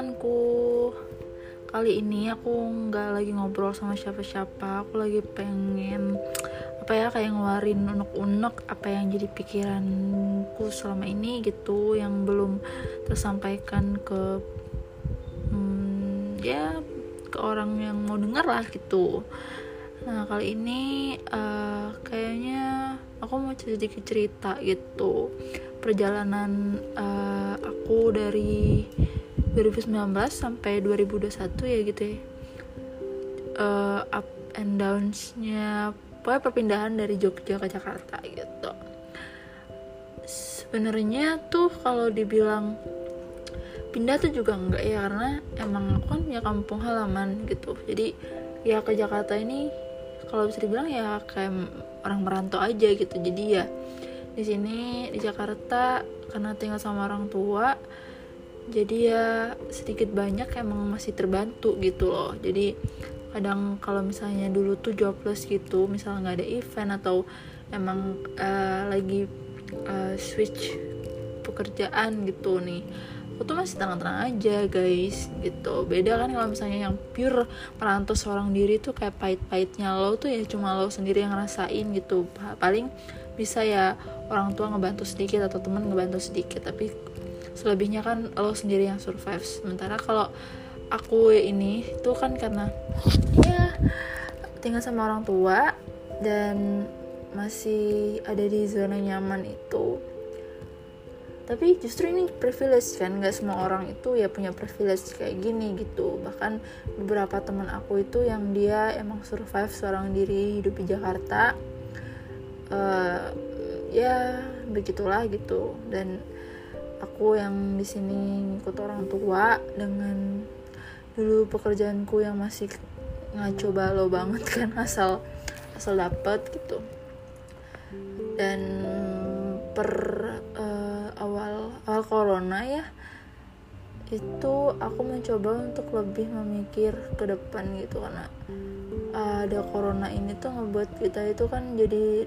[0.00, 0.96] perkenalanku
[1.68, 2.48] kali ini aku
[2.88, 4.88] nggak lagi ngobrol sama siapa-siapa.
[4.88, 6.16] Aku lagi pengen
[6.80, 12.64] apa ya kayak ngeluarin unek-unek apa yang jadi pikiranku selama ini gitu yang belum
[13.12, 14.40] tersampaikan ke
[15.52, 16.80] hmm, ya
[17.28, 19.20] ke orang yang mau denger lah gitu.
[20.08, 25.28] Nah kali ini uh, kayaknya aku mau sedikit cerita gitu.
[25.76, 28.88] Perjalanan uh, aku dari
[29.52, 29.90] 2019
[30.30, 32.18] sampai 2021 ya gitu ya.
[33.60, 38.72] Uh, up and downsnya pokoknya perpindahan dari Jogja ke Jakarta gitu.
[40.28, 42.78] Sebenarnya tuh kalau dibilang
[43.90, 47.74] pindah tuh juga enggak ya karena emang aku kan punya kampung halaman gitu.
[47.88, 48.14] Jadi
[48.62, 49.66] ya ke Jakarta ini
[50.30, 51.50] kalau bisa dibilang ya kayak
[52.06, 53.16] orang merantau aja gitu.
[53.18, 53.66] Jadi ya
[54.30, 57.74] di sini di Jakarta karena tinggal sama orang tua
[58.68, 59.24] jadi ya
[59.72, 62.36] sedikit banyak emang masih terbantu gitu loh.
[62.36, 62.76] Jadi
[63.32, 67.16] kadang kalau misalnya dulu tuh jobless gitu misalnya nggak ada event atau
[67.70, 69.30] emang uh, lagi
[69.86, 70.74] uh, switch
[71.46, 72.82] pekerjaan gitu nih
[73.40, 75.88] aku tuh masih tenang-tenang aja guys gitu.
[75.88, 77.48] Beda kan kalau misalnya yang pure
[77.80, 82.28] merantau seorang diri tuh kayak pahit-pahitnya lo tuh ya cuma lo sendiri yang ngerasain gitu.
[82.60, 82.92] Paling
[83.40, 83.96] bisa ya
[84.28, 86.92] orang tua ngebantu sedikit atau teman ngebantu sedikit tapi
[87.54, 89.42] selebihnya kan lo sendiri yang survive.
[89.42, 90.30] Sementara kalau
[90.90, 92.68] aku ini tuh kan karena
[93.46, 93.78] ya
[94.60, 95.72] tinggal sama orang tua
[96.20, 96.84] dan
[97.32, 100.02] masih ada di zona nyaman itu.
[101.50, 106.22] Tapi justru ini privilege kan nggak semua orang itu ya punya privilege kayak gini gitu.
[106.22, 106.62] Bahkan
[107.02, 111.58] beberapa teman aku itu yang dia emang survive seorang diri hidup di Jakarta
[112.70, 113.34] uh,
[113.90, 115.74] ya begitulah gitu.
[115.90, 116.22] Dan
[117.00, 120.44] aku yang di sini ikut orang tua dengan
[121.16, 122.70] dulu pekerjaanku yang masih
[123.34, 125.24] ngaco balo banget kan asal
[125.74, 126.78] asal dapet gitu.
[128.36, 128.60] Dan
[129.74, 129.90] per
[130.56, 132.84] uh, awal awal corona ya
[134.10, 138.26] itu aku mencoba untuk lebih memikir ke depan gitu karena
[139.14, 142.26] uh, ada corona ini tuh ngebuat kita itu kan jadi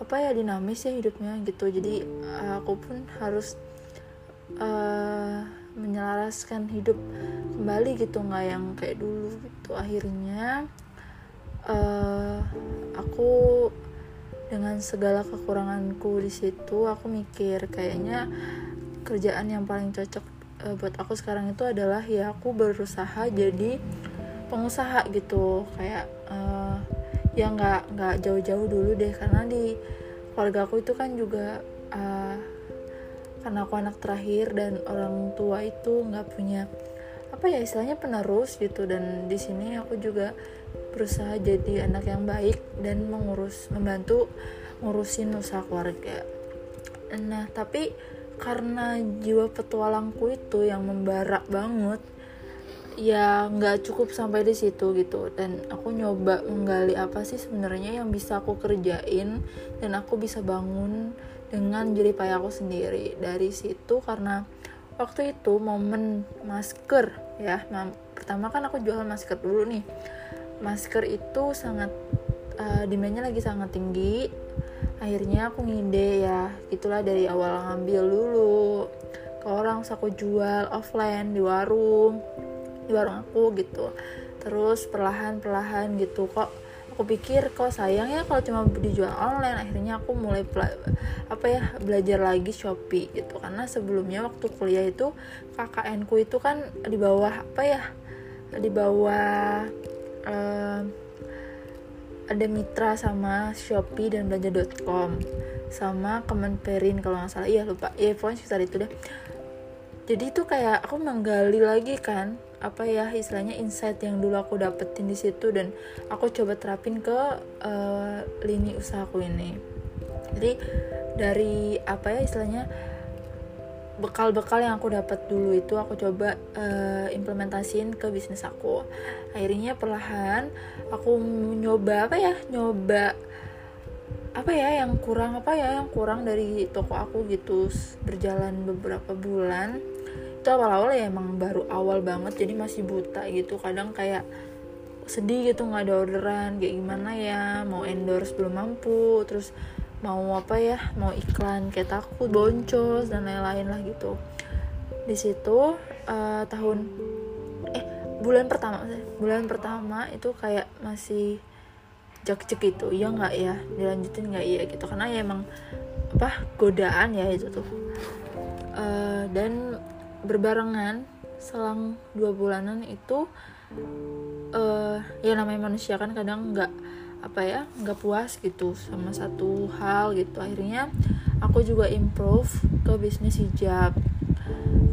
[0.00, 1.68] apa ya dinamis ya hidupnya gitu.
[1.68, 3.56] Jadi uh, aku pun harus
[4.56, 5.42] uh,
[5.76, 6.96] menyelaraskan hidup
[7.56, 9.70] kembali gitu nggak yang kayak dulu gitu.
[9.76, 10.64] Akhirnya
[11.68, 12.40] uh,
[12.96, 13.30] aku
[14.46, 18.30] dengan segala kekuranganku di situ aku mikir kayaknya
[19.02, 20.22] kerjaan yang paling cocok
[20.64, 23.82] uh, buat aku sekarang itu adalah ya aku berusaha jadi
[24.48, 25.68] pengusaha gitu.
[25.76, 26.80] Kayak uh,
[27.36, 29.76] ya nggak nggak jauh-jauh dulu deh karena di
[30.32, 31.60] keluarga aku itu kan juga
[31.92, 32.55] uh,
[33.46, 36.66] karena aku anak terakhir dan orang tua itu nggak punya
[37.30, 38.90] apa ya istilahnya penerus gitu.
[38.90, 40.34] Dan di sini aku juga
[40.90, 44.26] berusaha jadi anak yang baik dan mengurus membantu
[44.82, 46.26] ngurusin usaha keluarga.
[47.14, 47.94] Nah tapi
[48.42, 52.02] karena jiwa petualangku itu yang membara banget
[52.98, 55.30] ya nggak cukup sampai di situ gitu.
[55.38, 59.38] Dan aku nyoba menggali apa sih sebenarnya yang bisa aku kerjain
[59.78, 61.14] dan aku bisa bangun
[61.50, 63.14] dengan jadi payah aku sendiri.
[63.18, 64.42] Dari situ karena
[64.98, 67.64] waktu itu momen masker ya.
[68.16, 69.84] Pertama kan aku jual masker dulu nih.
[70.64, 71.92] Masker itu sangat
[72.58, 74.26] uh, demandnya lagi sangat tinggi.
[74.98, 76.50] Akhirnya aku ngide ya.
[76.72, 78.88] Itulah dari awal ngambil dulu
[79.44, 82.18] ke orang aku jual offline di warung
[82.88, 83.92] di warung aku gitu.
[84.42, 86.65] Terus perlahan perlahan gitu kok
[86.96, 89.68] aku pikir kok sayang ya kalau cuma dijual online?
[89.68, 90.48] Akhirnya aku mulai
[91.28, 93.36] apa ya belajar lagi shopee gitu.
[93.36, 95.12] Karena sebelumnya waktu kuliah itu
[95.60, 97.82] KKN ku itu kan di bawah apa ya
[98.56, 99.68] di bawah
[100.24, 100.80] uh,
[102.26, 105.20] ada mitra sama Shopee dan belanja.com
[105.68, 107.48] sama Kemenperin kalau nggak salah.
[107.52, 107.92] Iya lupa.
[108.00, 108.90] Ya pokoknya sekitar itu deh.
[110.08, 115.06] Jadi itu kayak aku menggali lagi kan apa ya istilahnya insight yang dulu aku dapetin
[115.06, 115.76] di situ dan
[116.08, 117.18] aku coba terapin ke
[117.62, 119.56] uh, lini usahaku ini.
[120.36, 120.52] Jadi
[121.16, 122.64] dari apa ya istilahnya
[123.96, 128.84] bekal-bekal yang aku dapat dulu itu aku coba uh, implementasiin ke bisnis aku.
[129.32, 130.52] Akhirnya perlahan
[130.92, 131.16] aku
[131.56, 133.16] nyoba apa ya nyoba
[134.36, 137.72] apa ya yang kurang apa ya yang kurang dari toko aku gitu.
[138.04, 139.95] Berjalan beberapa bulan
[140.46, 143.58] itu awal-awal ya emang baru awal banget jadi masih buta gitu.
[143.58, 144.22] Kadang kayak
[145.10, 149.50] sedih gitu nggak ada orderan kayak gimana ya mau endorse belum mampu terus
[150.06, 154.14] mau apa ya mau iklan kayak takut boncos dan lain-lain lah gitu.
[155.10, 155.74] Di situ
[156.06, 156.78] uh, tahun
[157.74, 157.82] eh
[158.22, 158.86] bulan pertama
[159.18, 161.42] bulan pertama itu kayak masih
[162.22, 164.84] jak cek itu ya nggak ya dilanjutin nggak ya gitu.
[164.86, 165.42] Karena ya emang
[166.14, 167.66] apa godaan ya itu tuh.
[168.78, 169.82] Uh, dan
[170.26, 171.06] berbarengan
[171.38, 173.30] selang dua bulanan itu
[174.54, 176.72] uh, ya namanya manusia kan kadang nggak
[177.24, 180.38] apa ya nggak puas gitu sama satu hal gitu.
[180.38, 180.90] Akhirnya
[181.42, 182.50] aku juga improve
[182.86, 183.96] ke bisnis hijab.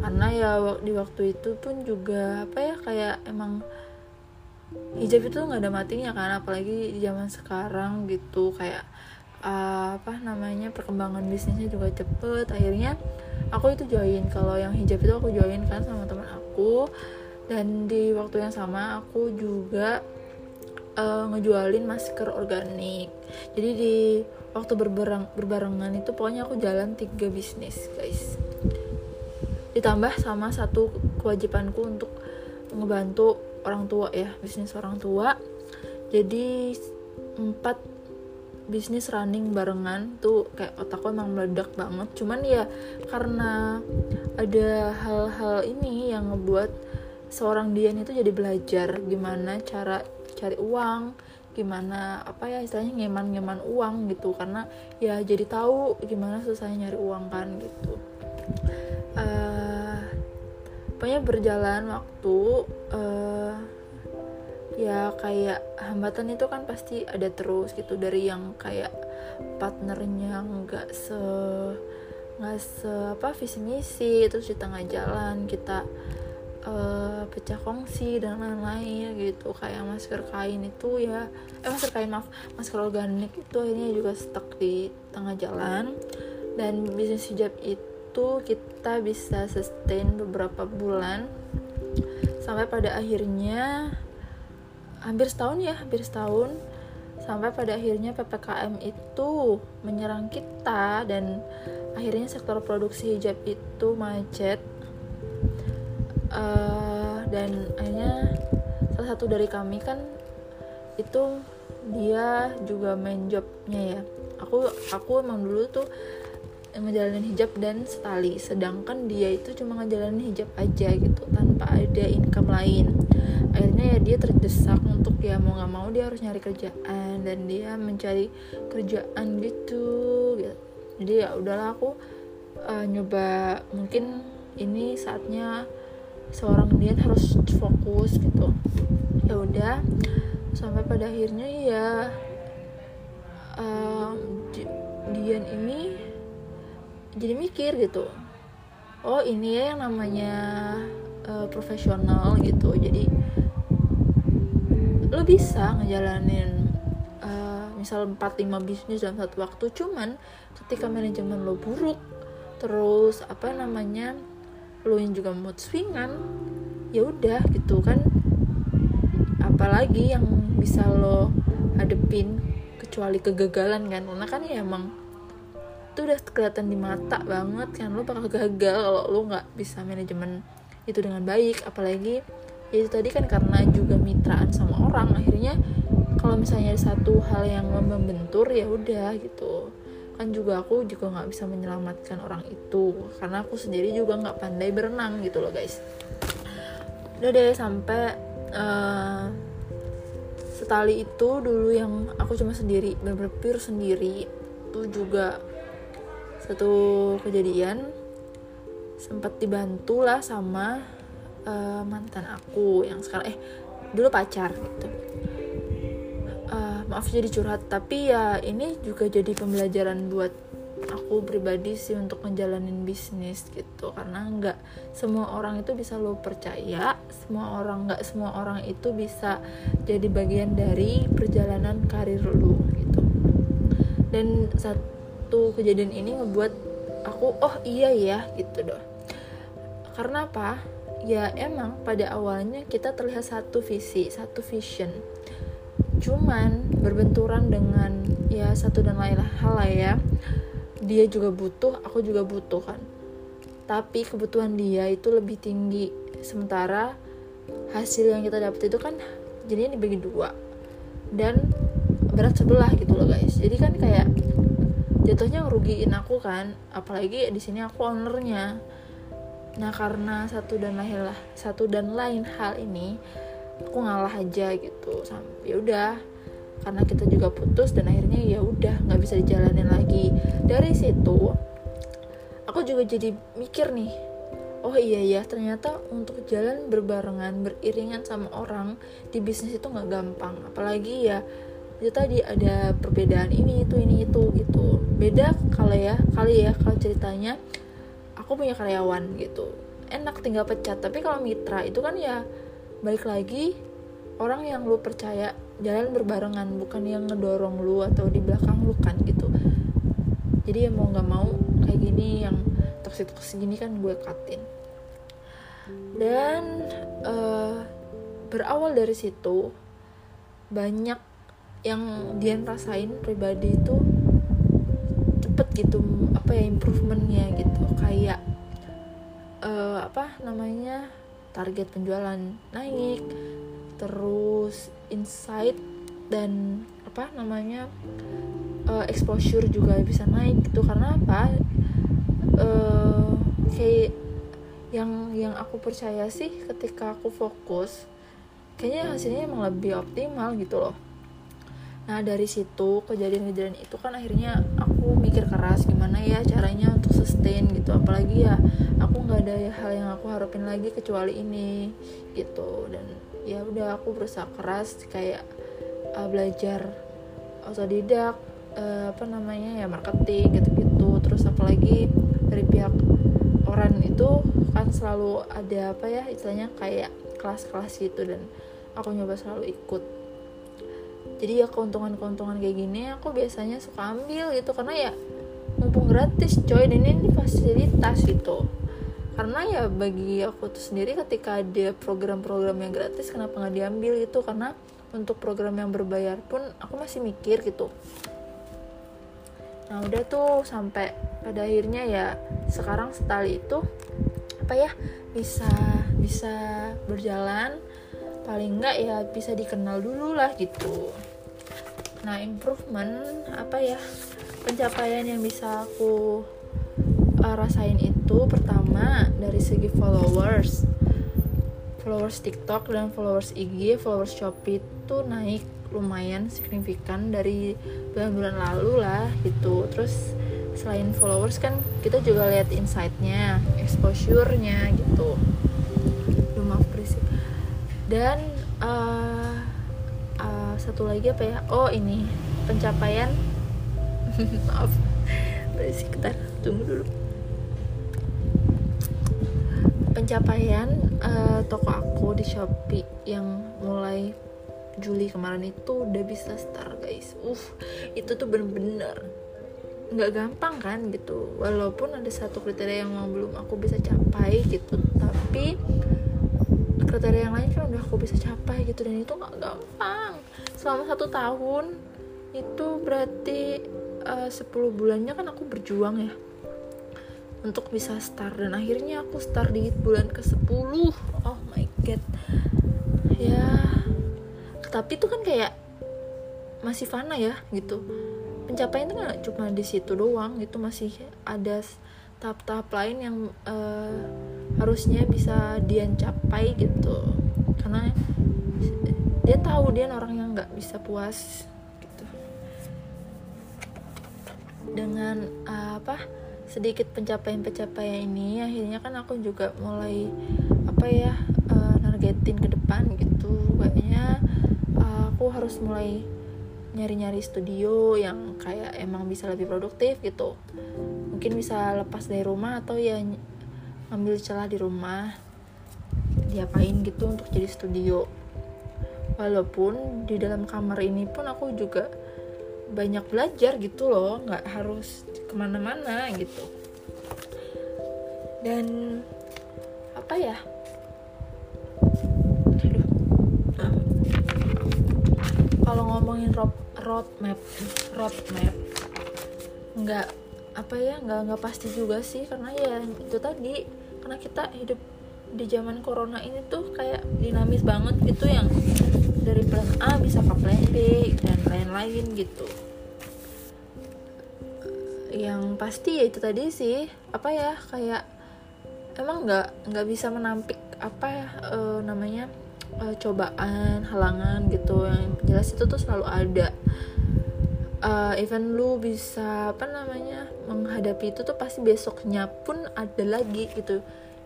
[0.04, 0.50] Karena ya
[0.84, 3.64] di waktu itu pun juga apa ya kayak emang
[4.98, 8.52] hijab itu nggak ada matinya kan apalagi di zaman sekarang gitu.
[8.56, 8.84] Kayak
[9.44, 12.48] uh, apa namanya perkembangan bisnisnya juga cepet.
[12.50, 12.96] Akhirnya
[13.52, 14.26] aku itu join.
[14.32, 16.88] Kalau yang hijab itu aku join kan sama teman aku.
[17.44, 20.00] Dan di waktu yang sama aku juga
[20.96, 23.12] uh, ngejualin masker organik.
[23.52, 23.96] Jadi di
[24.56, 28.40] waktu berbareng berbarengan itu pokoknya aku jalan tiga bisnis guys.
[29.76, 30.88] Ditambah sama satu
[31.20, 32.10] kewajibanku untuk
[32.72, 35.36] ngebantu orang tua ya bisnis orang tua.
[36.14, 36.72] Jadi
[37.34, 37.93] empat
[38.64, 42.08] bisnis running barengan tuh kayak otakku emang meledak banget.
[42.16, 42.64] Cuman ya
[43.12, 43.80] karena
[44.40, 44.68] ada
[45.04, 46.70] hal-hal ini yang ngebuat
[47.28, 50.00] seorang Dian itu jadi belajar gimana cara
[50.34, 51.14] cari uang
[51.54, 54.32] gimana apa ya istilahnya ngeman-ngeman uang gitu.
[54.32, 54.64] Karena
[54.98, 57.94] ya jadi tahu gimana susahnya nyari uang kan gitu.
[59.14, 60.00] Uh,
[60.98, 62.38] pokoknya berjalan waktu
[62.96, 63.54] uh,
[64.74, 67.94] ya kayak hambatan itu kan pasti ada terus gitu.
[67.94, 68.90] Dari yang kayak
[69.58, 71.20] partnernya nggak se
[72.34, 75.86] nggak se apa visi misi terus di tengah jalan kita
[76.66, 79.54] uh, pecah kongsi dan lain-lain gitu.
[79.54, 81.30] Kayak masker kain itu ya
[81.62, 82.26] eh masker kain maaf
[82.58, 85.94] masker organik itu akhirnya juga stuck di tengah jalan.
[86.54, 91.26] Dan bisnis hijab itu kita bisa sustain beberapa bulan
[92.46, 93.90] sampai pada akhirnya
[95.04, 96.50] hampir setahun ya hampir setahun.
[97.24, 101.40] Sampai pada akhirnya ppkm itu menyerang kita dan
[101.96, 104.60] akhirnya sektor produksi hijab itu macet.
[106.34, 108.34] Uh, dan akhirnya
[108.98, 110.02] salah satu dari kami kan
[110.98, 111.38] itu
[111.94, 114.00] dia juga main jobnya ya.
[114.42, 115.86] Aku aku emang dulu tuh
[116.74, 122.50] ngejalanin hijab dan setali sedangkan dia itu cuma ngejalanin hijab aja gitu tanpa ada income
[122.50, 122.90] lain.
[123.54, 127.76] Akhirnya ya dia terdesak untuk ya mau nggak mau dia harus nyari kerjaan dan dia
[127.76, 128.32] mencari
[128.72, 130.56] kerjaan gitu, gitu.
[130.96, 131.92] jadi ya udahlah aku
[132.64, 134.24] uh, nyoba mungkin
[134.56, 135.68] ini saatnya
[136.32, 138.56] seorang dia harus fokus gitu.
[139.28, 139.84] Ya udah
[140.56, 141.88] sampai pada akhirnya ya
[143.60, 144.16] uh,
[145.12, 146.00] Dian ini
[147.14, 148.08] jadi mikir gitu.
[149.04, 150.34] Oh ini ya yang namanya
[151.28, 152.72] uh, profesional gitu.
[152.72, 153.04] Jadi
[155.14, 156.74] lo bisa ngejalanin
[157.22, 160.18] uh, misal 4-5 bisnis dalam satu waktu cuman
[160.58, 161.96] ketika manajemen lo buruk
[162.58, 164.18] terus apa namanya
[164.84, 166.12] lo yang juga mood swingan
[166.94, 167.98] ya udah gitu kan.
[169.42, 170.24] Apalagi yang
[170.54, 171.34] bisa lo
[171.74, 172.38] hadepin
[172.78, 174.06] kecuali kegagalan kan.
[174.06, 174.94] Karena kan ya emang
[175.94, 177.90] itu udah kelihatan di mata banget kan.
[177.90, 180.46] Lo bakal gagal kalau lo nggak bisa manajemen
[180.86, 181.66] itu dengan baik.
[181.66, 182.22] Apalagi
[182.72, 185.58] ya itu tadi kan karena juga mitraan sama orang akhirnya
[186.18, 189.68] kalau misalnya ada satu hal yang membentur ya udah gitu.
[190.14, 194.70] Kan juga aku juga nggak bisa menyelamatkan orang itu karena aku sendiri juga nggak pandai
[194.70, 195.82] berenang gitu loh guys.
[197.20, 198.14] Udah deh sampai
[198.54, 199.28] uh,
[200.54, 204.24] setali itu dulu yang aku cuma sendiri bener-bener sendiri.
[204.70, 205.42] Itu juga
[206.46, 206.72] satu
[207.20, 207.84] kejadian
[209.02, 210.93] sempat dibantu lah sama
[211.46, 213.36] uh, mantan aku yang sekarang eh
[213.94, 214.88] dulu pacar gitu.
[216.44, 220.30] Uh, maaf jadi curhat tapi ya ini juga jadi pembelajaran buat
[220.84, 223.94] aku pribadi sih untuk menjalanin bisnis gitu.
[223.94, 224.58] Karena nggak
[224.92, 229.40] semua orang itu bisa lo percaya semua orang nggak semua orang itu bisa
[229.88, 233.00] jadi bagian dari perjalanan karir lo gitu.
[234.12, 236.74] Dan satu kejadian ini ngebuat
[237.04, 238.82] aku oh iya ya gitu doh
[239.94, 240.58] karena apa
[241.04, 244.88] ya emang pada awalnya kita terlihat satu visi satu vision.
[246.00, 249.92] Cuman berbenturan dengan ya satu dan lain hal lah ya.
[250.84, 252.80] Dia juga butuh aku juga butuh kan.
[253.64, 255.92] Tapi kebutuhan dia itu lebih tinggi.
[256.24, 256.96] Sementara
[257.76, 258.96] hasil yang kita dapat itu kan
[259.48, 260.32] jadinya dibagi dua.
[261.12, 261.40] Dan
[262.12, 263.36] berat sebelah gitu loh guys.
[263.36, 264.08] Jadi kan kayak
[265.04, 266.56] jatuhnya ngerugiin aku kan.
[266.72, 268.60] Apalagi di sini aku ownernya
[269.54, 272.98] nah karena satu dan lain lah satu dan lain hal ini
[273.62, 275.06] aku ngalah aja gitu.
[275.46, 275.92] Ya udah
[276.64, 280.10] karena kita juga putus dan akhirnya ya udah nggak bisa dijalanin lagi.
[280.42, 281.30] Dari situ
[282.50, 283.92] aku juga jadi mikir nih
[284.64, 288.80] oh iya ya ternyata untuk jalan berbarengan beriringan sama orang
[289.12, 290.34] di bisnis itu nggak gampang.
[290.50, 291.22] Apalagi ya
[291.78, 294.80] itu tadi ada perbedaan ini itu ini itu gitu.
[294.98, 297.36] Beda kalau ya kali ya kalau ceritanya
[298.24, 299.52] aku punya karyawan gitu.
[299.92, 302.24] Enak tinggal pecat tapi kalau mitra itu kan ya
[302.80, 303.52] balik lagi
[304.16, 308.96] orang yang lu percaya jalan berbarengan bukan yang ngedorong lu atau di belakang lu kan
[309.04, 309.28] gitu.
[310.48, 311.28] Jadi ya mau nggak mau
[311.68, 312.36] kayak gini yang
[312.80, 314.40] toksik toksik gini kan gue katin.
[315.94, 316.64] Dan
[317.06, 317.64] uh,
[318.32, 319.54] berawal dari situ
[320.50, 320.98] banyak
[321.64, 321.82] yang
[322.20, 323.80] dia rasain pribadi itu
[325.24, 325.80] cepet gitu
[326.12, 328.18] apa ya improvementnya gitu kayak
[329.46, 330.90] uh, apa namanya
[331.30, 332.18] target penjualan
[332.50, 333.06] naik
[333.78, 335.54] terus insight
[336.10, 337.70] dan apa namanya
[338.66, 340.66] uh, exposure juga bisa naik gitu.
[340.66, 341.30] Karena apa?
[342.34, 343.14] Uh,
[343.54, 343.94] kayak
[344.74, 347.86] yang yang aku percaya sih ketika aku fokus
[348.58, 350.74] kayaknya hasilnya emang lebih optimal gitu loh
[351.84, 357.44] nah dari situ kejadian-kejadian itu kan akhirnya aku mikir keras gimana ya caranya untuk sustain
[357.52, 357.76] gitu.
[357.76, 358.40] Apalagi ya
[358.80, 361.68] aku nggak ada hal yang aku harapin lagi kecuali ini
[362.16, 362.68] gitu.
[362.72, 362.88] Dan
[363.28, 365.24] ya udah aku berusaha keras kayak
[365.92, 366.72] uh, belajar
[367.44, 368.16] otodidak
[368.56, 371.04] uh, apa namanya ya marketing gitu-gitu.
[371.04, 371.92] Terus apalagi
[372.32, 372.72] dari pihak
[373.44, 374.24] orang itu
[374.56, 376.88] kan selalu ada apa ya istilahnya kayak
[377.20, 378.08] kelas-kelas gitu.
[378.08, 378.24] Dan
[378.72, 380.03] aku nyoba selalu ikut
[381.22, 384.50] jadi ya keuntungan-keuntungan kayak gini aku biasanya suka ambil gitu.
[384.50, 384.92] Karena ya
[385.60, 386.66] mumpung gratis coy.
[386.66, 388.48] Dan ini fasilitas gitu.
[389.14, 394.26] Karena ya bagi aku tuh sendiri ketika ada program-program yang gratis kenapa nggak diambil gitu?
[394.26, 394.58] Karena
[394.90, 397.70] untuk program yang berbayar pun aku masih mikir gitu.
[399.70, 402.06] Nah udah tuh sampai pada akhirnya ya
[402.50, 403.62] sekarang setali itu
[404.44, 404.70] apa ya
[405.16, 405.48] bisa
[405.96, 406.34] bisa
[406.84, 407.56] berjalan
[408.24, 410.90] paling enggak ya bisa dikenal dulu lah gitu.
[412.04, 413.78] Nah improvement apa ya?
[414.44, 416.24] Pencapaian yang bisa aku
[417.20, 420.64] uh, rasain itu pertama dari segi followers.
[421.84, 427.56] Followers TikTok dan followers IG followers Shopee itu naik lumayan signifikan dari
[427.92, 429.68] bulan-bulan lalu lah gitu.
[429.68, 430.16] Terus
[430.56, 435.18] selain followers kan kita juga lihat insightnya exposure-nya gitu
[437.88, 438.18] dan
[438.64, 439.14] uh,
[440.64, 441.38] satu lagi apa ya?
[441.52, 442.08] Oh ini.
[442.48, 443.10] Pencapaian.
[444.48, 444.72] Maaf.
[445.70, 446.86] Sekitar tunggu dulu.
[449.94, 450.68] Pencapaian
[451.04, 454.10] uh, toko aku di Shopee yang mulai
[454.82, 457.14] Juli kemarin itu udah bisa start guys.
[457.22, 457.38] Uh
[457.94, 459.06] itu tuh bener-bener
[459.94, 461.38] nggak gampang kan gitu.
[461.38, 464.82] Walaupun ada satu kriteria yang belum aku bisa capai gitu.
[464.98, 465.54] Tapi
[466.94, 470.14] kriteria yang lain kan udah aku bisa capai gitu dan itu nggak gampang.
[470.54, 471.74] Selama satu tahun
[472.30, 473.66] itu berarti
[474.06, 474.46] uh, 10
[474.78, 476.14] bulannya kan aku berjuang ya
[477.42, 480.46] untuk bisa start dan akhirnya aku start di bulan ke 10
[481.26, 482.02] oh my god.
[483.18, 483.58] Ya
[484.70, 485.50] tapi itu kan kayak
[486.62, 487.82] masih fana ya gitu.
[488.46, 490.94] Pencapaian itu nggak cuma di situ doang itu masih
[491.26, 491.58] ada
[492.22, 493.16] tahap-tahap lain yang
[493.50, 493.98] uh,
[494.58, 497.14] harusnya bisa dia capai gitu.
[497.58, 497.90] Karena
[499.24, 501.48] dia tahu dia orang yang nggak bisa puas
[501.80, 502.04] gitu.
[504.74, 505.98] Dengan uh, apa
[506.44, 510.06] sedikit pencapaian-pencapaian ini akhirnya kan aku juga mulai
[510.68, 511.14] apa ya
[511.50, 513.38] uh, nargetin ke depan gitu.
[513.58, 514.20] Kayaknya
[514.76, 516.04] uh, aku harus mulai
[516.74, 520.34] nyari-nyari studio yang kayak emang bisa lebih produktif gitu.
[521.14, 522.98] Mungkin bisa lepas dari rumah atau ya
[523.94, 525.14] ngambil celah di rumah
[526.26, 528.10] diapain gitu untuk jadi studio.
[529.14, 531.86] Walaupun di dalam kamar ini pun aku juga
[532.74, 536.42] banyak belajar gitu loh nggak harus ke mana-mana gitu.
[538.42, 538.98] Dan
[539.94, 540.42] apa ya?
[545.62, 546.50] Kalau ngomongin road
[546.82, 547.38] roadmap
[547.94, 548.54] roadmap
[549.78, 550.06] nggak
[550.54, 554.76] apa ya nggak nggak pasti juga sih karena ya itu tadi karena kita hidup
[555.32, 558.52] di zaman corona ini tuh kayak dinamis banget gitu yang
[559.24, 560.76] dari plan A bisa ke plan B
[561.24, 562.44] dan lain-lain gitu.
[565.08, 566.84] Yang pasti ya itu tadi sih
[567.16, 568.04] apa ya kayak
[569.00, 572.28] emang nggak nggak bisa menampik apa ya uh, namanya
[572.84, 574.84] uh, cobaan halangan gitu.
[574.84, 576.48] Yang jelas itu tuh selalu ada.
[577.80, 583.80] Uh, even lu bisa apa namanya menghadapi itu tuh pasti besoknya pun ada lagi gitu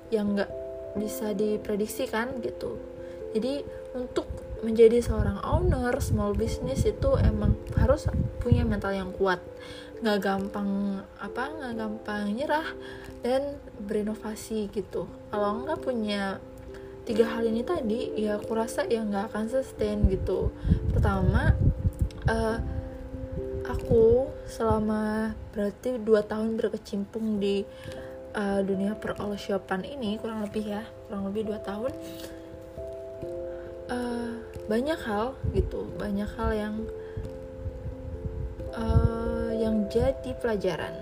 [0.09, 0.51] yang nggak
[0.97, 2.81] bisa diprediksi kan gitu.
[3.37, 4.27] Jadi untuk
[4.65, 8.11] menjadi seorang owner small business itu emang harus
[8.43, 9.39] punya mental yang kuat.
[10.03, 12.69] Nggak gampang apa nggak gampang nyerah
[13.23, 15.07] dan berinovasi gitu.
[15.31, 16.43] Kalau nggak punya
[17.07, 20.51] tiga hal ini tadi ya aku rasa ya nggak akan sustain gitu.
[20.91, 21.55] Pertama
[22.27, 22.59] uh,
[23.69, 27.63] aku selama berarti dua tahun berkecimpung di
[28.33, 31.93] uh, dunia perolshopan ini kurang lebih ya kurang lebih dua tahun
[33.93, 34.33] uh,
[34.67, 36.75] banyak hal gitu banyak hal yang
[38.75, 40.95] uh, yang jadi pelajaran.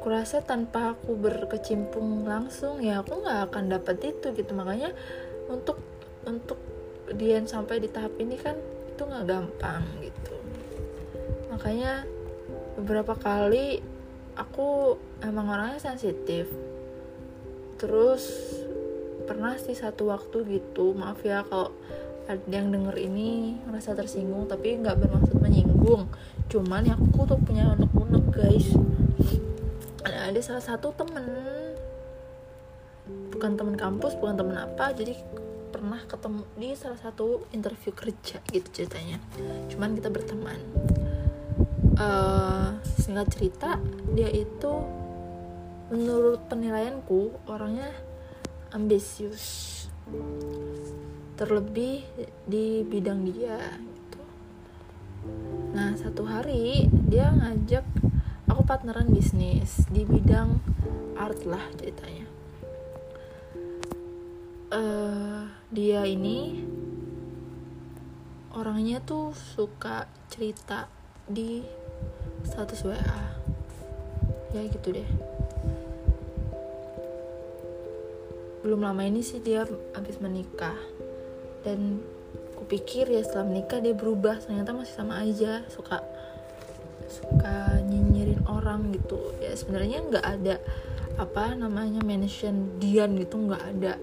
[0.00, 4.54] Kurasa tanpa aku berkecimpung langsung ya aku nggak akan dapat itu gitu.
[4.54, 4.94] Makanya
[5.50, 5.82] untuk
[6.22, 6.58] untuk
[7.06, 8.58] Dian sampai di tahap ini kan
[8.90, 10.35] itu nggak gampang gitu
[11.56, 12.04] makanya
[12.76, 13.80] beberapa kali
[14.36, 16.52] aku emang orangnya sensitif.
[17.80, 18.28] Terus
[19.24, 21.72] pernah sih satu waktu gitu maaf ya kalau
[22.28, 26.12] ada yang denger ini merasa tersinggung tapi nggak bermaksud menyinggung.
[26.52, 28.76] Cuman ya aku tuh punya unek-unek guys.
[30.04, 31.24] Ada, ada salah satu temen.
[33.32, 35.16] Bukan temen kampus bukan temen apa jadi
[35.72, 39.16] pernah ketemu di salah satu interview kerja gitu ceritanya.
[39.72, 40.60] Cuman kita berteman
[41.96, 43.80] uh, singkat cerita
[44.12, 44.72] dia itu
[45.92, 47.90] menurut penilaianku orangnya
[48.74, 49.72] ambisius
[51.36, 52.02] terlebih
[52.48, 54.22] di bidang dia gitu.
[55.76, 57.84] nah satu hari dia ngajak
[58.50, 60.58] aku partneran bisnis di bidang
[61.14, 62.26] art lah ceritanya
[64.72, 66.64] uh, dia ini
[68.56, 70.88] orangnya tuh suka cerita
[71.28, 71.60] di
[72.46, 73.36] status WA
[74.54, 75.08] ya gitu deh.
[78.64, 80.74] Belum lama ini sih dia habis menikah.
[81.62, 82.00] Dan
[82.56, 84.40] kupikir ya setelah menikah dia berubah.
[84.42, 85.62] Ternyata masih sama aja.
[85.70, 86.02] Suka
[87.06, 89.34] suka nyinyirin orang gitu.
[89.38, 90.56] Ya sebenarnya nggak ada
[91.16, 93.94] apa namanya mention Dian gitu nggak ada.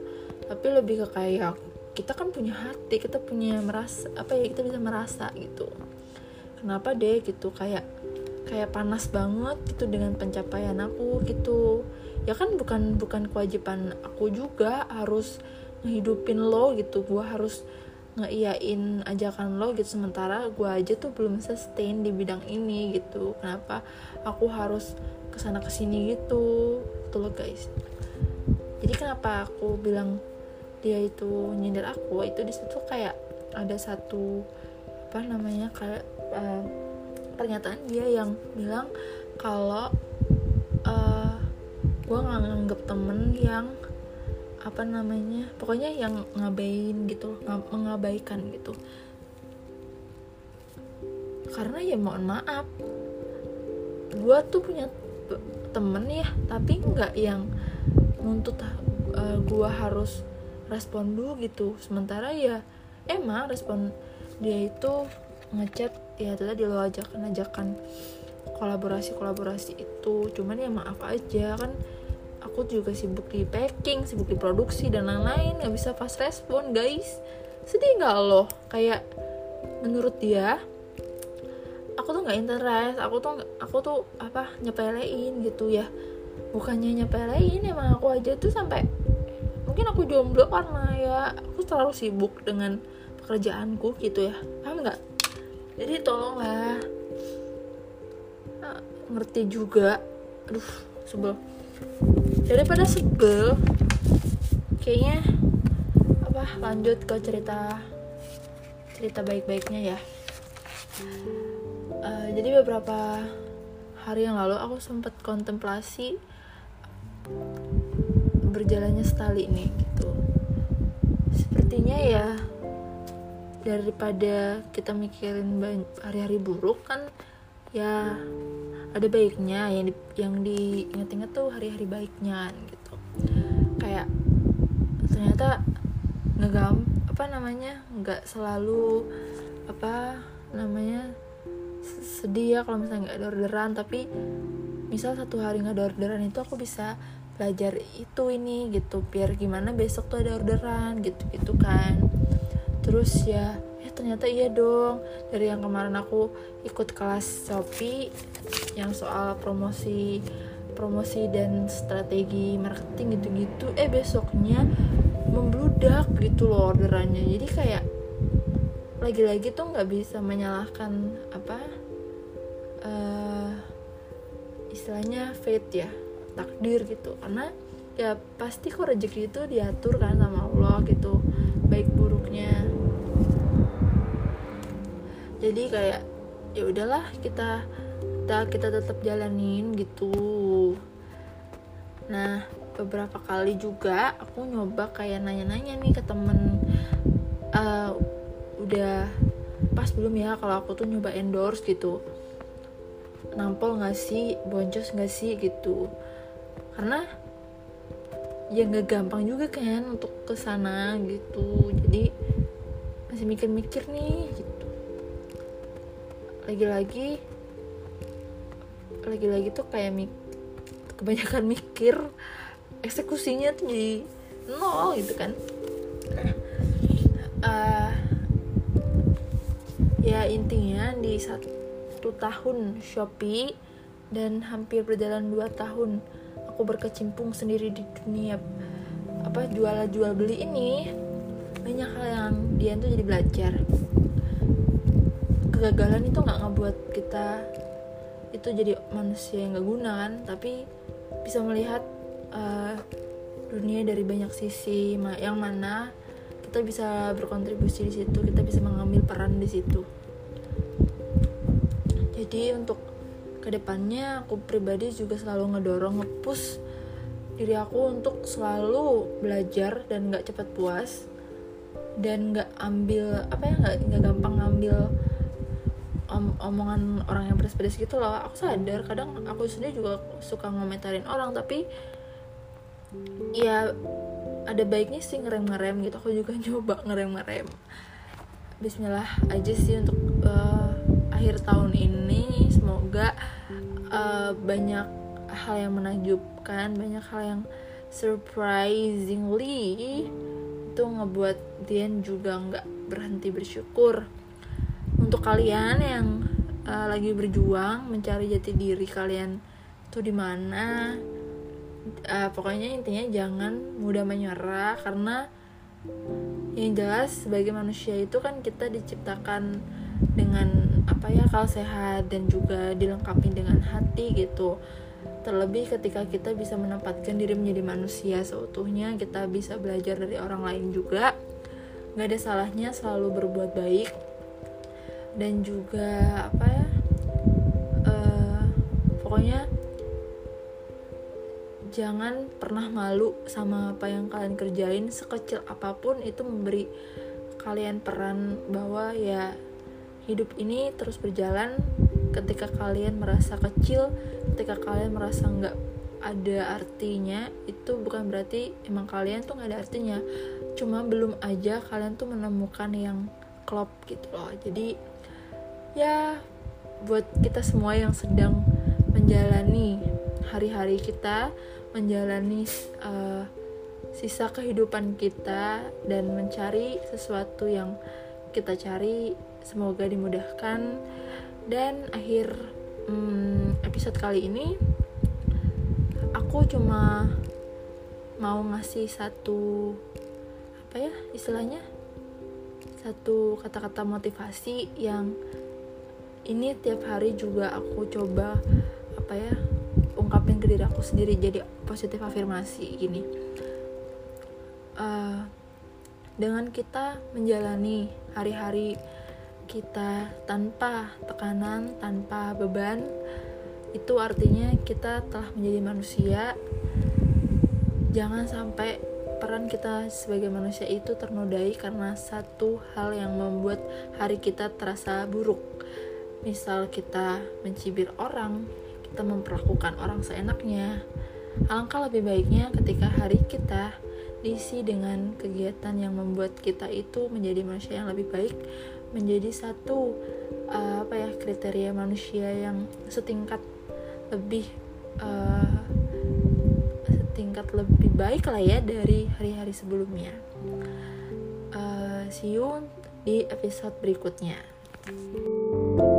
[0.48, 1.56] Tapi lebih ke kayak
[1.94, 5.68] kita kan punya hati kita punya merasa apa ya kita bisa merasa gitu.
[6.58, 7.84] Kenapa deh gitu kayak
[8.48, 11.84] kayak panas banget gitu dengan pencapaian aku gitu.
[12.24, 15.40] Ya kan bukan bukan kewajiban aku juga harus
[15.84, 17.04] ngehidupin lo gitu.
[17.04, 17.64] Gue harus
[18.20, 20.00] ngeiyain ajakan lo gitu.
[20.00, 23.36] Sementara gue aja tuh belum sustain di bidang ini gitu.
[23.40, 23.84] Kenapa
[24.24, 24.96] aku harus
[25.32, 26.80] ke sana ke sini gitu?
[27.12, 27.68] Tuh lo guys.
[28.84, 30.20] Jadi kenapa aku bilang
[30.84, 32.28] dia itu nyindir aku?
[32.28, 33.16] Itu di situ kayak
[33.56, 34.44] ada satu
[35.08, 36.04] apa namanya kayak
[36.34, 36.83] uh,
[37.34, 38.88] pernyataan dia yang bilang
[39.38, 39.90] kalau
[40.86, 41.36] uh, eh,
[42.06, 43.68] gue nggak nganggep temen yang
[44.64, 48.72] apa namanya pokoknya yang ngabain gitu ng mengabaikan gitu.
[51.52, 52.66] Karena ya mohon maaf
[54.14, 54.88] gue tuh punya
[55.74, 57.50] temen ya tapi nggak yang
[58.22, 58.70] nuntut uh,
[59.20, 60.24] eh, gue harus
[60.72, 61.76] respon dulu gitu.
[61.84, 62.64] Sementara ya
[63.10, 63.92] emang respon
[64.40, 65.08] dia itu
[65.52, 67.68] ngechat ya itu tadi lo ajakan ajakan
[68.58, 70.30] kolaborasi kolaborasi itu.
[70.32, 71.72] Cuman ya maaf aja kan
[72.44, 77.20] aku juga sibuk di packing sibuk di produksi dan lain-lain nggak bisa fast respon guys.
[77.66, 78.46] Sedih nggak lo?
[78.70, 79.08] Kayak
[79.82, 80.60] menurut dia
[81.94, 85.88] aku tuh nggak interest aku tuh aku tuh apa nyepelein gitu ya.
[86.54, 88.86] Bukannya nyepelein emang aku aja tuh sampai
[89.66, 92.78] mungkin aku jomblo karena ya aku terlalu sibuk dengan
[93.24, 94.36] pekerjaanku gitu ya.
[94.62, 95.00] Paham nggak
[95.78, 96.82] jadi tolonglah.
[98.62, 99.98] Nah, ngerti juga.
[100.50, 100.70] Aduh
[101.08, 101.34] sebel.
[102.44, 103.56] Daripada sebel
[104.84, 105.24] kayaknya
[106.28, 107.80] apa lanjut ke cerita
[108.98, 110.00] cerita baik-baiknya ya.
[112.04, 113.24] Uh, jadi beberapa
[114.04, 116.20] hari yang lalu aku sempat kontemplasi
[118.52, 120.10] berjalannya setali nih gitu.
[121.34, 122.28] Sepertinya ya
[123.64, 125.64] daripada kita mikirin
[126.04, 127.08] hari-hari buruk kan
[127.74, 128.20] ya
[128.94, 132.94] ada baiknya yang di, yang diingat-ingat tuh hari-hari baiknya gitu.
[133.82, 134.06] Kayak
[135.10, 135.66] ternyata
[136.38, 139.10] ngegam apa namanya nggak selalu
[139.66, 140.22] apa
[140.54, 141.10] namanya
[142.22, 143.70] sedih ya kalau misalnya nggak ada orderan.
[143.74, 144.00] Tapi
[144.94, 146.94] misal satu hari nggak ada orderan itu aku bisa
[147.34, 151.98] belajar itu ini gitu biar gimana besok tuh ada orderan gitu gitu kan
[152.84, 155.02] terus ya ya ternyata iya dong.
[155.32, 156.30] Dari yang kemarin aku
[156.68, 158.12] ikut kelas Shopee
[158.76, 160.20] yang soal promosi
[160.74, 164.66] promosi dan strategi marketing gitu-gitu eh besoknya
[165.30, 167.24] membludak gitu loh orderannya.
[167.24, 167.84] Jadi kayak
[169.04, 171.60] lagi-lagi tuh nggak bisa menyalahkan apa
[172.88, 173.52] uh,
[174.72, 175.90] istilahnya fate ya
[176.34, 177.20] takdir gitu.
[177.20, 177.52] Karena
[177.94, 181.22] ya pasti kok rezeki itu diatur kan sama Allah gitu
[181.70, 182.50] baik buruknya.
[185.44, 186.02] Jadi kayak
[186.54, 187.66] ya udahlah kita
[188.24, 190.74] kita kita tetap jalanin gitu.
[192.10, 196.58] Nah beberapa kali juga aku nyoba kayak nanya-nanya nih ke temen
[197.54, 197.94] uh,
[198.58, 199.06] udah
[199.78, 202.02] pas belum ya kalau aku tuh nyoba endorse gitu.
[203.34, 204.38] Nampol gak sih?
[204.46, 205.34] Boncos gak sih?
[205.36, 205.90] Gitu.
[206.78, 207.02] Karena
[208.52, 211.72] ya nggak gampang juga kan untuk ke sana gitu.
[211.88, 212.12] Jadi
[213.14, 214.68] masih mikir-mikir nih gitu.
[216.50, 217.10] Lagi-lagi
[219.04, 220.12] lagi-lagi tuh kayak mik
[220.96, 221.96] kebanyakan mikir
[222.84, 224.08] eksekusinya tuh jadi
[224.48, 225.32] nol gitu kan.
[227.44, 227.92] Uh,
[230.00, 233.56] ya intinya di satu tahun Shopee
[234.12, 236.00] dan hampir berjalan dua tahun
[236.54, 238.38] aku berkecimpung sendiri di dunia
[239.26, 240.94] apa jual jual beli ini
[241.66, 243.52] banyak hal yang dia tuh jadi belajar.
[245.50, 247.28] Kegagalan itu nggak ngebuat kita
[248.36, 250.14] itu jadi manusia yang nggak guna kan?
[250.30, 250.52] Tapi
[251.26, 251.82] bisa melihat
[252.36, 252.78] uh,
[253.50, 255.90] dunia dari banyak sisi yang mana
[256.46, 256.88] kita bisa
[257.18, 259.82] berkontribusi di situ kita bisa mengambil peran di situ.
[262.14, 262.93] Jadi untuk
[263.44, 266.64] ke depannya aku pribadi juga selalu ngedorong ngepush
[267.36, 271.04] diri aku untuk selalu belajar dan nggak cepat puas
[272.00, 274.78] dan nggak ambil apa ya nggak nggak gampang ngambil
[276.14, 278.14] om omongan orang yang pedes-pedes gitu loh.
[278.30, 281.66] Aku sadar kadang aku sendiri juga suka ngomentarin orang tapi
[283.34, 283.74] ya
[284.46, 285.96] ada baiknya sih ngerem-ngerem gitu.
[285.98, 287.50] Aku juga nyoba ngerem-ngerem.
[288.62, 290.78] Bismillah aja sih untuk uh,
[291.10, 292.54] akhir tahun ini.
[292.54, 293.18] Semoga
[293.94, 294.88] uh, banyak
[295.30, 297.42] hal yang menakjubkan banyak hal yang
[297.94, 300.10] surprisingly
[300.74, 304.04] itu ngebuat Dian juga nggak berhenti bersyukur.
[304.98, 306.08] Untuk kalian yang
[306.66, 309.38] uh, lagi berjuang mencari jati diri kalian
[309.94, 310.98] tuh di mana
[312.10, 315.30] uh, pokoknya intinya jangan mudah menyerah karena
[316.58, 319.62] yang jelas sebagai manusia itu kan kita diciptakan
[320.18, 324.60] dengan apa ya akal sehat dan juga dilengkapi dengan hati gitu.
[325.24, 330.66] Terlebih ketika kita bisa menempatkan diri menjadi manusia seutuhnya kita bisa belajar dari orang lain
[330.76, 331.16] juga.
[331.96, 333.90] Nggak ada salahnya selalu berbuat baik.
[335.16, 336.66] Dan juga apa ya
[337.88, 338.44] uh,
[339.06, 339.46] pokoknya
[341.72, 344.86] jangan pernah malu sama apa yang kalian kerjain.
[344.92, 346.68] Sekecil apa pun itu memberi
[347.40, 349.36] kalian peran bahwa ya
[350.06, 351.60] hidup ini terus berjalan
[352.14, 353.90] ketika kalian merasa kecil
[354.34, 355.56] ketika kalian merasa nggak
[356.04, 359.98] ada artinya itu bukan berarti emang kalian tuh nggak ada artinya.
[360.60, 363.08] Cuma belum aja kalian tuh menemukan yang
[363.48, 364.30] klop gitu loh.
[364.44, 364.76] Jadi
[365.80, 366.20] ya
[366.84, 368.44] buat kita semua yang sedang
[368.92, 369.80] menjalani
[370.28, 371.32] hari-hari kita
[371.72, 372.46] menjalani
[372.84, 373.24] uh,
[373.96, 377.80] sisa kehidupan kita dan mencari sesuatu yang
[378.36, 380.80] kita cari semoga dimudahkan.
[381.44, 382.32] Dan akhir
[382.88, 384.56] hmm, episode kali ini
[386.16, 387.12] aku cuma
[388.18, 389.76] mau ngasih satu
[390.70, 391.60] apa ya istilahnya?
[392.80, 395.12] Satu kata-kata motivasi yang
[396.24, 398.40] ini tiap hari juga aku coba
[398.96, 399.36] apa ya
[400.00, 403.04] ungkapin ke diri aku sendiri jadi positif afirmasi gini.
[404.74, 405.28] Uh,
[406.18, 408.78] dengan kita menjalani hari-hari
[409.46, 412.84] kita tanpa tekanan, tanpa beban,
[413.74, 416.22] itu artinya kita telah menjadi manusia.
[417.94, 418.82] Jangan sampai
[419.24, 423.64] peran kita sebagai manusia itu ternodai karena satu hal yang membuat
[423.96, 425.40] hari kita terasa buruk.
[426.28, 428.44] Misal kita mencibir orang,
[428.84, 430.84] kita memperlakukan orang seenaknya.
[431.50, 433.74] Alangkah lebih baiknya ketika hari kita
[434.24, 438.36] diisi dengan kegiatan yang membuat kita itu menjadi manusia yang lebih baik,
[438.94, 439.98] menjadi satu
[440.48, 443.42] uh, apa ya kriteria manusia yang setingkat
[444.14, 444.46] lebih
[445.02, 445.60] uh,
[447.18, 450.14] tingkat lebih baik lah ya dari hari-hari sebelumnya.
[451.54, 452.66] Uh, see you
[453.06, 454.38] di episode berikutnya.
[454.84, 455.93] thank you